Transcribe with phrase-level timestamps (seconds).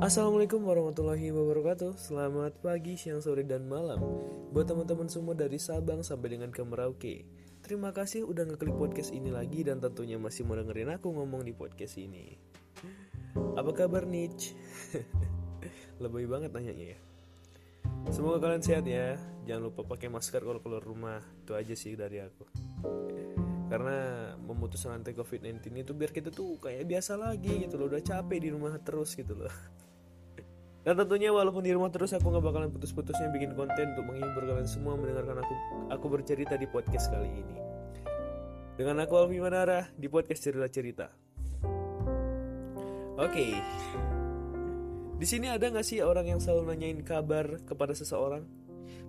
[0.00, 2.00] Assalamualaikum warahmatullahi wabarakatuh.
[2.00, 4.00] Selamat pagi, siang, sore, dan malam.
[4.48, 7.28] Buat teman-teman semua dari Sabang sampai dengan ke Merauke.
[7.60, 11.52] Terima kasih udah ngeklik podcast ini lagi Dan tentunya masih mau dengerin aku ngomong di
[11.52, 12.32] podcast ini.
[13.60, 14.56] Apa kabar Nich?
[16.02, 16.98] Lebih banget nanyanya ya.
[18.08, 19.20] Semoga kalian sehat ya.
[19.44, 21.20] Jangan lupa pakai masker kalau keluar rumah.
[21.44, 22.48] Itu aja sih dari aku.
[23.68, 27.92] Karena memutus rantai COVID-19 itu biar kita tuh kayak biasa lagi gitu loh.
[27.92, 29.52] Udah capek di rumah terus gitu loh
[30.90, 34.66] dan tentunya walaupun di rumah terus aku gak bakalan putus-putusnya bikin konten untuk menghibur kalian
[34.66, 35.54] semua mendengarkan aku
[35.86, 37.56] aku bercerita di podcast kali ini.
[38.74, 41.06] Dengan aku Alfi Manara di podcast cerita-cerita.
[43.22, 43.22] Oke.
[43.22, 43.54] Okay.
[45.14, 48.42] Di sini ada gak sih orang yang selalu nanyain kabar kepada seseorang?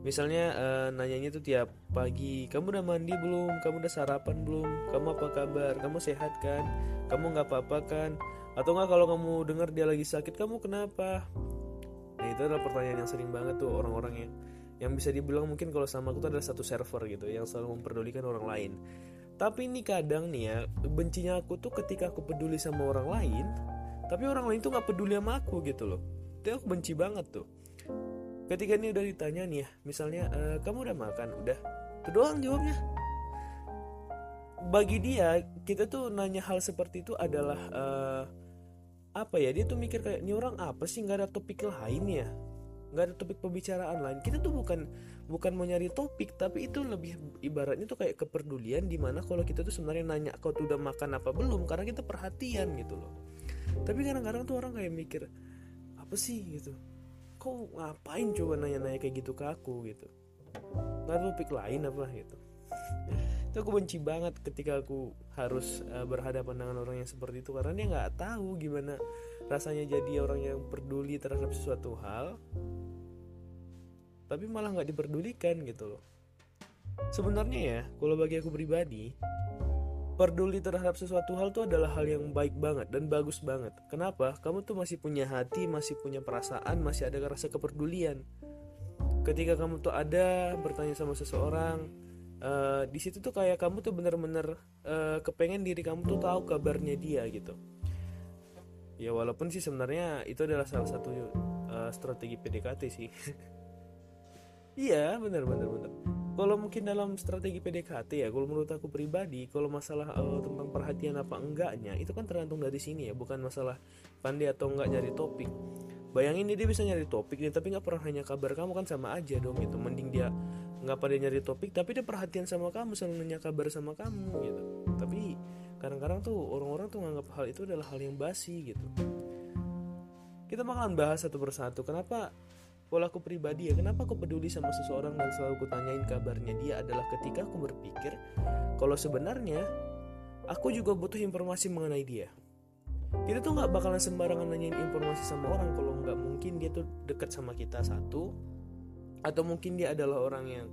[0.05, 3.57] Misalnya uh, nanyanya tuh tiap pagi, kamu udah mandi belum?
[3.57, 4.93] Kamu udah sarapan belum?
[4.93, 5.73] Kamu apa kabar?
[5.81, 6.61] Kamu sehat kan?
[7.09, 8.21] Kamu nggak apa-apa kan?
[8.53, 11.25] Atau nggak kalau kamu dengar dia lagi sakit, kamu kenapa?
[12.31, 14.31] Itu adalah pertanyaan yang sering banget tuh orang-orang yang
[14.81, 18.25] yang bisa dibilang mungkin kalau sama aku tuh adalah satu server gitu yang selalu memperdulikan
[18.25, 18.71] orang lain.
[19.37, 20.57] Tapi ini kadang nih ya
[20.89, 23.45] bencinya aku tuh ketika aku peduli sama orang lain
[24.09, 26.01] tapi orang lain tuh nggak peduli sama aku gitu loh.
[26.41, 27.45] Itu aku benci banget tuh.
[28.49, 31.29] Ketika ini udah ditanya nih ya misalnya e, kamu udah makan?
[31.45, 31.57] Udah.
[32.01, 32.75] Itu doang jawabnya.
[34.67, 38.23] Bagi dia kita tuh nanya hal seperti itu adalah uh,
[39.11, 41.03] apa ya dia tuh mikir kayak ini orang apa sih?
[41.03, 42.27] Nggak ada topik lain ya?
[42.91, 44.19] Nggak ada topik pembicaraan lain.
[44.23, 44.87] Kita tuh bukan
[45.27, 49.63] bukan mau nyari topik tapi itu lebih ibaratnya tuh kayak kepedulian di mana kalau kita
[49.63, 51.67] tuh sebenarnya nanya kau tuh udah makan apa belum?
[51.67, 53.11] Karena kita perhatian gitu loh.
[53.83, 55.21] Tapi kadang-kadang tuh orang kayak mikir
[55.99, 56.39] apa sih?
[56.59, 56.71] Gitu.
[57.35, 59.91] Kau ngapain coba nanya-nanya kayak gitu ke aku?
[59.91, 60.07] Gitu.
[61.07, 62.05] Nggak ada topik lain apa?
[62.11, 62.37] Gitu
[63.51, 67.51] itu aku benci banget ketika aku harus uh, berhadapan dengan orang yang seperti itu.
[67.51, 68.95] Karena dia nggak tahu gimana
[69.51, 72.39] rasanya jadi orang yang peduli terhadap sesuatu hal
[74.31, 76.01] tapi malah nggak diperdulikan gitu loh.
[77.11, 79.11] Sebenarnya ya kalau bagi aku pribadi
[80.15, 83.75] peduli terhadap sesuatu hal itu adalah hal yang baik banget dan bagus banget.
[83.91, 84.39] Kenapa?
[84.39, 88.23] Kamu tuh masih punya hati masih punya perasaan masih ada rasa kepedulian.
[89.27, 91.91] Ketika kamu tuh ada bertanya sama seseorang
[92.41, 96.97] uh, di situ tuh kayak kamu tuh bener-bener uh, kepengen diri kamu tuh tahu kabarnya
[96.97, 97.55] dia gitu.
[99.01, 101.09] Ya walaupun sih sebenarnya itu adalah salah satu
[101.69, 103.09] uh, strategi PDKT sih.
[104.71, 105.91] Iya bener bener bener.
[106.31, 111.19] Kalau mungkin dalam strategi PDKT ya kalau menurut aku pribadi kalau masalah uh, tentang perhatian
[111.19, 113.75] apa enggaknya itu kan tergantung dari sini ya bukan masalah
[114.23, 115.51] pandai atau enggak nyari topik.
[116.15, 119.43] Bayangin dia bisa nyari topik nih tapi nggak pernah nanya kabar kamu kan sama aja
[119.43, 120.31] dong gitu mending dia
[120.81, 124.63] nggak pada nyari topik tapi dia perhatian sama kamu selalu nanya kabar sama kamu gitu.
[124.97, 125.21] Tapi
[125.77, 128.85] kadang-kadang tuh orang-orang tuh nganggap hal itu adalah hal yang basi gitu.
[130.49, 132.33] Kita bakalan bahas satu persatu kenapa
[132.91, 136.73] pola aku pribadi ya kenapa aku peduli sama seseorang dan selalu aku tanyain kabarnya dia
[136.83, 138.19] adalah ketika aku berpikir
[138.75, 139.63] kalau sebenarnya
[140.51, 142.27] aku juga butuh informasi mengenai dia.
[143.11, 147.31] Kita tuh nggak bakalan sembarangan nanyain informasi sama orang kalau nggak mungkin dia tuh deket
[147.31, 148.31] sama kita satu
[149.21, 150.67] atau mungkin dia adalah orang yang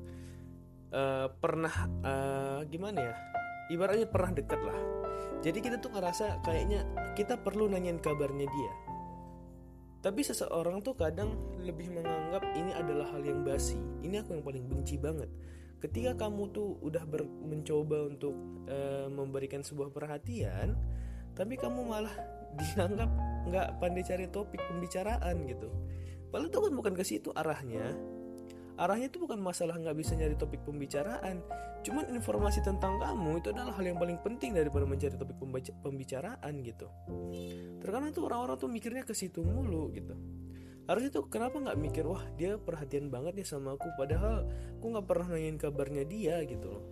[0.93, 3.15] uh, pernah uh, gimana ya?
[3.69, 4.81] Ibaratnya pernah deket lah.
[5.45, 6.83] Jadi kita tuh ngerasa kayaknya
[7.15, 8.73] kita perlu nanyain kabarnya dia.
[9.99, 13.77] Tapi seseorang tuh kadang lebih menganggap ini adalah hal yang basi.
[14.01, 15.29] Ini aku yang paling benci banget.
[15.79, 18.35] Ketika kamu tuh udah ber, mencoba untuk
[18.67, 20.75] uh, memberikan sebuah perhatian
[21.39, 22.15] tapi kamu malah
[22.59, 23.11] dianggap
[23.47, 25.71] nggak pandai cari topik pembicaraan gitu.
[26.29, 27.95] Padahal itu kan bukan ke situ arahnya
[28.79, 31.43] arahnya itu bukan masalah nggak bisa nyari topik pembicaraan.
[31.83, 35.37] Cuman informasi tentang kamu itu adalah hal yang paling penting daripada mencari topik
[35.83, 36.87] pembicaraan gitu.
[37.83, 40.15] Terkadang tuh orang-orang tuh mikirnya ke situ mulu gitu.
[40.89, 44.49] Harusnya tuh kenapa nggak mikir wah dia perhatian banget ya sama aku padahal
[44.81, 46.85] aku nggak pernah nanyain kabarnya dia gitu loh.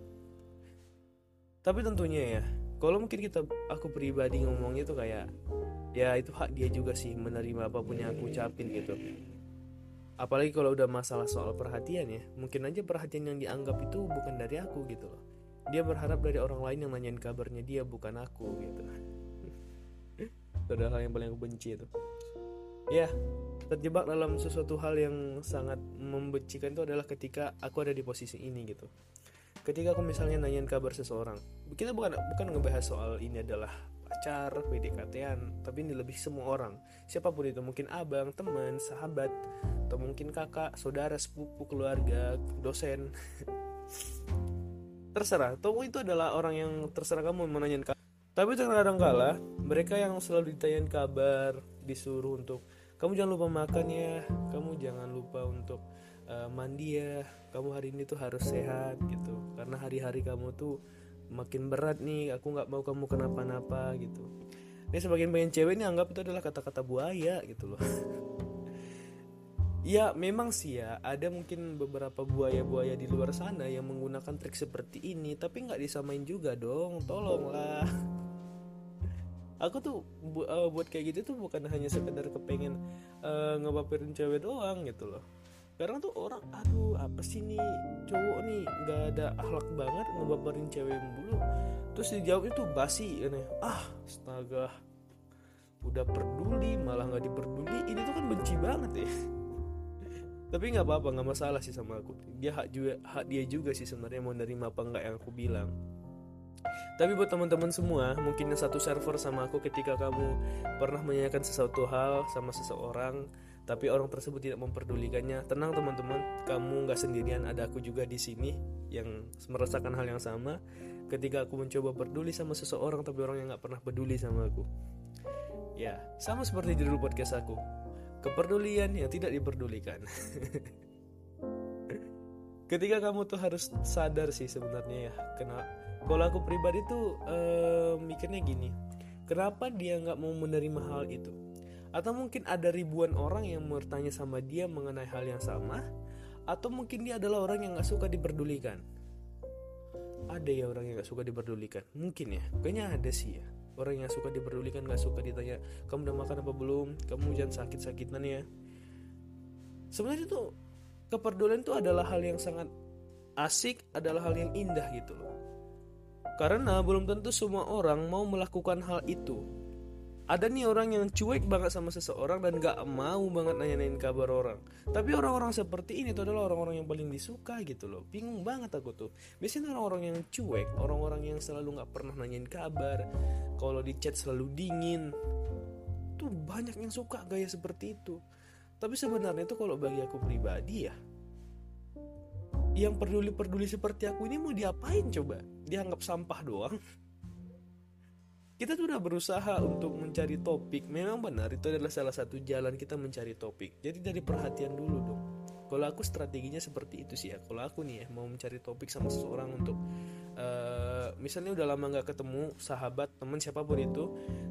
[1.63, 2.43] Tapi tentunya ya
[2.77, 3.41] kalau mungkin kita
[3.73, 5.27] aku pribadi ngomongnya tuh kayak
[5.97, 8.93] ya itu hak dia juga sih menerima apa pun yang aku ucapin gitu
[10.17, 14.57] apalagi kalau udah masalah soal perhatian ya mungkin aja perhatian yang dianggap itu bukan dari
[14.57, 15.21] aku gitu loh.
[15.69, 18.81] Dia berharap dari orang lain yang nanyain kabarnya dia bukan aku gitu.
[20.67, 21.87] Itu adalah hal yang paling aku benci itu.
[22.91, 23.07] Ya
[23.67, 28.63] terjebak dalam sesuatu hal yang sangat membencikan itu adalah ketika aku ada di posisi ini
[28.63, 28.87] gitu.
[29.63, 31.35] Ketika aku misalnya nanyain kabar seseorang
[31.75, 33.71] kita bukan bukan ngebahas soal ini adalah
[34.07, 36.73] pacar, PDKT-an, tapi ini lebih semua orang.
[37.05, 39.29] Siapa pun itu, mungkin abang, teman, sahabat,
[39.87, 43.09] atau mungkin kakak, saudara, sepupu, keluarga, dosen.
[45.17, 48.05] terserah, atau itu adalah orang yang terserah kamu menanyakan kabar.
[48.37, 52.69] Tapi terkadang kala mereka yang selalu ditanyain kabar, disuruh untuk
[53.01, 54.21] kamu jangan lupa makan ya.
[54.53, 55.81] Kamu jangan lupa untuk
[56.29, 57.25] uh, mandi ya.
[57.49, 59.33] Kamu hari ini tuh harus sehat gitu.
[59.57, 60.85] Karena hari-hari kamu tuh
[61.33, 62.37] makin berat nih.
[62.37, 64.21] Aku nggak mau kamu kenapa-napa gitu.
[64.87, 67.81] Ini sebagian pengen cewek ini anggap itu adalah kata-kata buaya gitu loh
[69.87, 70.99] ya memang sih ya.
[70.99, 76.27] Ada mungkin beberapa buaya-buaya di luar sana yang menggunakan trik seperti ini tapi nggak disamain
[76.27, 76.99] juga dong.
[77.07, 77.87] Tolonglah.
[79.65, 82.77] Aku tuh bu uh, buat kayak gitu tuh bukan hanya sekedar kepengen
[83.23, 85.23] uh, ngebaperin cewek doang gitu loh.
[85.79, 87.57] Karena tuh orang aduh apa sih nih?
[88.11, 91.39] Cowok nih nggak ada akhlak banget ngebaperin cewek dulu
[91.97, 94.69] terus dijawabnya tuh basi ini ah astaga.
[95.81, 99.36] Udah peduli malah nggak diperduli ini tuh kan benci banget ya
[100.47, 102.15] tapi nggak apa-apa nggak masalah sih sama aku.
[102.39, 105.69] Dia hak juga hak dia juga sih sebenarnya mau nerima apa enggak yang aku bilang.
[106.97, 110.39] Tapi buat teman-teman semua mungkin yang satu server sama aku ketika kamu
[110.79, 113.27] pernah menanyakan sesuatu hal sama seseorang
[113.67, 118.55] tapi orang tersebut tidak memperdulikannya tenang teman-teman kamu nggak sendirian ada aku juga di sini
[118.87, 120.63] yang merasakan hal yang sama.
[121.11, 124.63] Ketika aku mencoba peduli sama seseorang tapi orang yang nggak pernah peduli sama aku.
[125.75, 127.86] Ya sama seperti judul podcast aku
[128.21, 130.01] kepedulian yang tidak diperdulikan.
[132.71, 135.63] Ketika kamu tuh harus sadar sih sebenarnya ya kena
[136.03, 138.69] kalau aku pribadi tuh uh, mikirnya gini
[139.23, 141.31] kenapa dia nggak mau menerima hal itu?
[141.95, 145.83] Atau mungkin ada ribuan orang yang bertanya sama dia mengenai hal yang sama
[146.47, 148.79] atau mungkin dia adalah orang yang nggak suka diperdulikan?
[150.27, 151.87] Ada ya orang yang nggak suka diperdulikan?
[151.95, 153.47] Mungkin ya kayaknya ada sih ya
[153.77, 156.87] orang yang suka diperdulikan nggak suka ditanya kamu udah makan apa belum?
[157.05, 158.41] Kamu jangan sakit sakitan ya.
[159.93, 160.51] Sebenarnya tuh
[161.07, 162.67] kepedulian itu adalah hal yang sangat
[163.37, 165.33] asik adalah hal yang indah gitu loh.
[166.37, 169.56] Karena belum tentu semua orang mau melakukan hal itu
[170.27, 174.59] ada nih orang yang cuek banget sama seseorang dan gak mau banget nanya-nanyain kabar orang.
[174.91, 178.03] Tapi orang-orang seperti ini tuh adalah orang-orang yang paling disuka gitu loh.
[178.03, 179.09] Bingung banget aku tuh.
[179.39, 183.07] Biasanya orang-orang yang cuek orang-orang yang selalu gak pernah nanyain kabar
[183.55, 185.15] kalau di chat selalu dingin
[186.19, 188.19] tuh banyak yang suka gaya seperti itu.
[188.83, 190.95] Tapi sebenarnya itu kalau bagi aku pribadi ya
[192.77, 195.39] yang peduli-peduli seperti aku ini mau diapain coba?
[195.65, 196.75] Dianggap sampah doang
[198.57, 200.89] kita tuh udah berusaha untuk mencari topik.
[200.89, 203.77] Memang benar itu adalah salah satu jalan kita mencari topik.
[203.85, 205.21] Jadi dari perhatian dulu dong.
[205.69, 207.37] Kalau aku strateginya seperti itu sih ya.
[207.45, 209.77] Kalau aku nih ya mau mencari topik sama seseorang untuk
[210.41, 214.03] uh, misalnya udah lama nggak ketemu sahabat teman siapa pun itu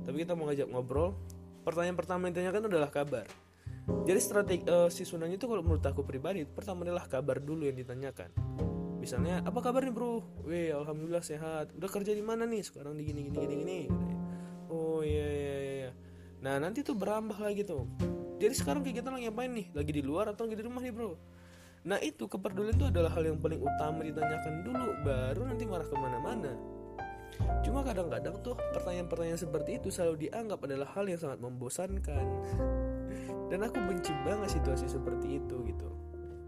[0.06, 1.18] tapi kita mau ngajak ngobrol
[1.66, 3.26] pertanyaan pertama yang ditanyakan adalah kabar.
[4.06, 7.74] Jadi strategi uh, si Sunan itu kalau menurut aku pribadi pertama adalah kabar dulu yang
[7.74, 8.30] ditanyakan
[9.06, 10.18] misalnya apa kabar nih bro?
[10.42, 11.70] Weh alhamdulillah sehat.
[11.78, 12.66] Udah kerja di mana nih?
[12.66, 13.80] Sekarang di gini gini gini gini
[14.66, 15.90] oh iya iya iya
[16.42, 17.88] nah nanti tuh berambah lagi tuh.
[18.36, 19.66] Jadi sekarang kita lagi ngapain nih?
[19.72, 21.16] Lagi di luar atau lagi di rumah nih bro?
[21.86, 25.96] Nah itu kepedulian itu adalah hal yang paling utama ditanyakan dulu baru nanti marah ke
[25.96, 26.52] mana-mana.
[27.64, 32.26] Cuma kadang-kadang tuh pertanyaan-pertanyaan seperti itu selalu dianggap adalah hal yang sangat membosankan.
[33.48, 36.05] Dan aku benci banget situasi seperti itu gitu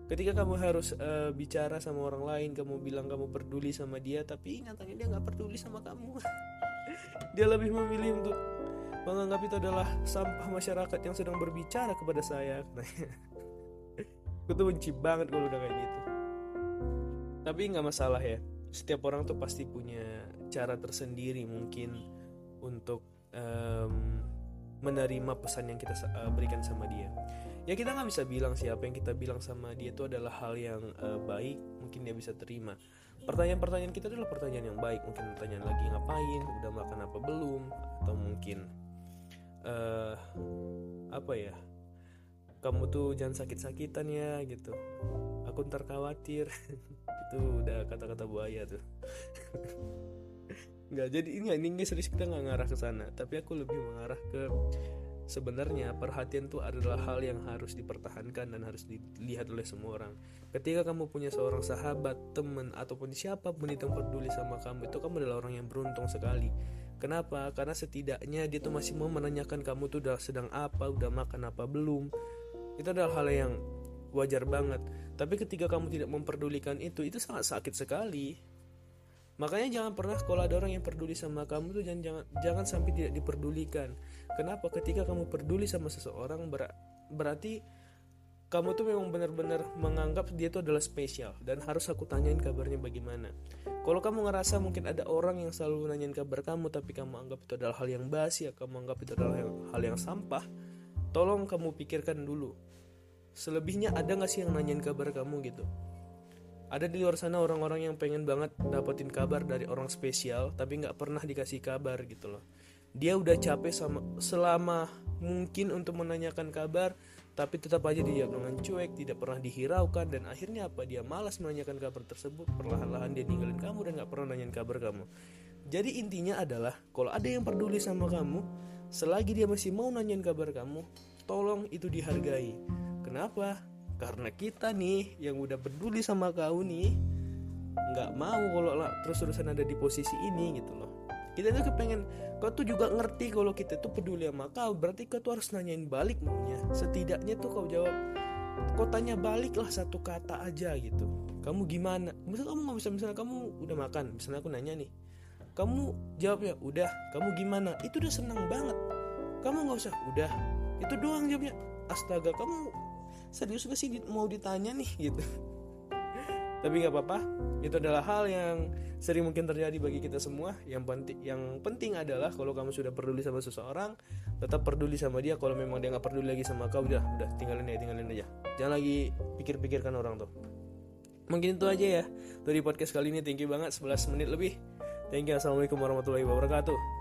[0.08, 4.64] ketika kamu harus uh, bicara sama orang lain kamu bilang kamu peduli sama dia tapi
[4.64, 6.16] nyatanya dia nggak peduli sama kamu.
[7.36, 8.36] Dia lebih memilih untuk
[9.04, 12.64] menganggap itu adalah sampah masyarakat yang sedang berbicara kepada saya.
[14.48, 16.00] Aku tuh benci banget kalau udah kayak gitu.
[17.44, 18.40] Tapi nggak masalah ya.
[18.72, 21.92] Setiap orang tuh pasti punya cara tersendiri mungkin
[22.64, 23.04] untuk
[23.36, 23.92] um,
[24.80, 27.12] menerima pesan yang kita uh, berikan sama dia
[27.68, 30.80] ya kita nggak bisa bilang siapa yang kita bilang sama dia itu adalah hal yang
[31.04, 31.60] uh, baik.
[31.84, 32.80] Mungkin dia bisa terima.
[33.28, 35.04] Pertanyaan-pertanyaan kita adalah pertanyaan yang baik.
[35.04, 36.42] Mungkin pertanyaan lagi ngapain?
[36.64, 37.62] Udah makan apa belum?
[38.00, 38.58] Atau mungkin
[39.68, 40.16] uh,
[41.12, 41.52] apa ya?
[42.64, 44.72] Kamu tuh jangan sakit-sakitan ya gitu.
[45.44, 46.48] Aku ntar khawatir.
[47.28, 48.80] Itu udah kata-kata buaya tuh.
[50.88, 53.12] Nggak jadi ini ini serius kita nggak ngarah ke sana.
[53.12, 54.48] Tapi aku lebih mengarah ke
[55.28, 60.16] sebenarnya perhatian itu adalah hal yang harus dipertahankan dan harus dilihat oleh semua orang.
[60.48, 64.96] Ketika kamu punya seorang sahabat, teman ataupun siapa pun itu yang peduli sama kamu, itu
[64.96, 66.48] kamu adalah orang yang beruntung sekali.
[66.98, 67.52] Kenapa?
[67.52, 71.68] Karena setidaknya dia tuh masih mau menanyakan kamu tuh udah sedang apa, udah makan apa
[71.68, 72.08] belum.
[72.80, 73.52] Itu adalah hal yang
[74.16, 74.80] wajar banget.
[75.14, 78.47] Tapi ketika kamu tidak memperdulikan itu, itu sangat sakit sekali
[79.38, 82.90] Makanya jangan pernah kalau ada orang yang peduli sama kamu tuh jangan jangan jangan sampai
[82.94, 83.94] tidak diperdulikan.
[84.34, 84.66] Kenapa?
[84.70, 86.66] Ketika kamu peduli sama seseorang ber,
[87.14, 87.62] berarti
[88.48, 93.30] kamu tuh memang benar-benar menganggap dia itu adalah spesial dan harus aku tanyain kabarnya bagaimana.
[93.86, 97.52] Kalau kamu ngerasa mungkin ada orang yang selalu nanyain kabar kamu tapi kamu anggap itu
[97.60, 99.36] adalah hal yang basi ya kamu anggap itu adalah
[99.70, 100.42] hal yang sampah,
[101.12, 102.56] tolong kamu pikirkan dulu
[103.38, 105.62] selebihnya ada nggak sih yang nanyain kabar kamu gitu
[106.68, 110.96] ada di luar sana orang-orang yang pengen banget dapetin kabar dari orang spesial tapi nggak
[111.00, 112.44] pernah dikasih kabar gitu loh.
[112.92, 114.88] Dia udah capek sama selama
[115.20, 116.92] mungkin untuk menanyakan kabar
[117.38, 120.82] tapi tetap aja dijawab dengan cuek tidak pernah dihiraukan dan akhirnya apa?
[120.82, 122.50] Dia malas menanyakan kabar tersebut.
[122.58, 125.06] Perlahan-lahan dia ninggalin kamu dan nggak pernah nanyain kabar kamu.
[125.68, 128.42] Jadi intinya adalah kalau ada yang peduli sama kamu
[128.90, 130.82] selagi dia masih mau nanyain kabar kamu
[131.30, 132.58] tolong itu dihargai.
[133.06, 133.62] Kenapa
[133.98, 136.94] karena kita nih yang udah peduli sama kau nih
[137.74, 141.10] nggak mau kalau lah terus-terusan ada di posisi ini gitu loh.
[141.34, 142.02] Kita tuh kepengen
[142.42, 145.86] kau tuh juga ngerti kalau kita tuh peduli sama kau berarti kau tuh harus nanyain
[145.90, 146.58] balik maunya.
[146.70, 147.94] Setidaknya tuh kau jawab
[148.74, 151.06] kau tanya balik lah satu kata aja gitu.
[151.42, 152.14] Kamu gimana?
[152.26, 153.36] Misalnya kamu nggak bisa misalnya kamu
[153.66, 154.90] udah makan misalnya aku nanya nih
[155.58, 155.90] kamu
[156.22, 157.74] jawab ya udah kamu gimana?
[157.82, 158.78] Itu udah senang banget.
[159.42, 160.30] Kamu nggak usah udah.
[160.78, 161.50] Itu doang jawabnya.
[161.90, 162.70] Astaga kamu
[163.30, 164.90] serius gak sih mau ditanya nih?
[165.10, 165.22] Gitu.
[166.58, 167.18] Tapi nggak apa-apa.
[167.62, 168.56] Itu adalah hal yang
[168.98, 170.58] sering mungkin terjadi bagi kita semua.
[170.66, 173.94] Yang penting yang penting adalah kalau kamu sudah peduli sama seseorang
[174.42, 175.38] tetap peduli sama dia.
[175.38, 178.26] Kalau memang dia nggak peduli lagi sama kau udah udah tinggalin aja tinggalin aja.
[178.58, 180.30] Jangan lagi pikir-pikirkan orang tuh.
[181.30, 182.04] Mungkin itu aja ya
[182.42, 183.22] dari podcast kali ini.
[183.22, 184.58] Thank you banget 11 menit lebih.
[185.14, 185.38] Thank you.
[185.38, 186.97] Assalamualaikum warahmatullahi wabarakatuh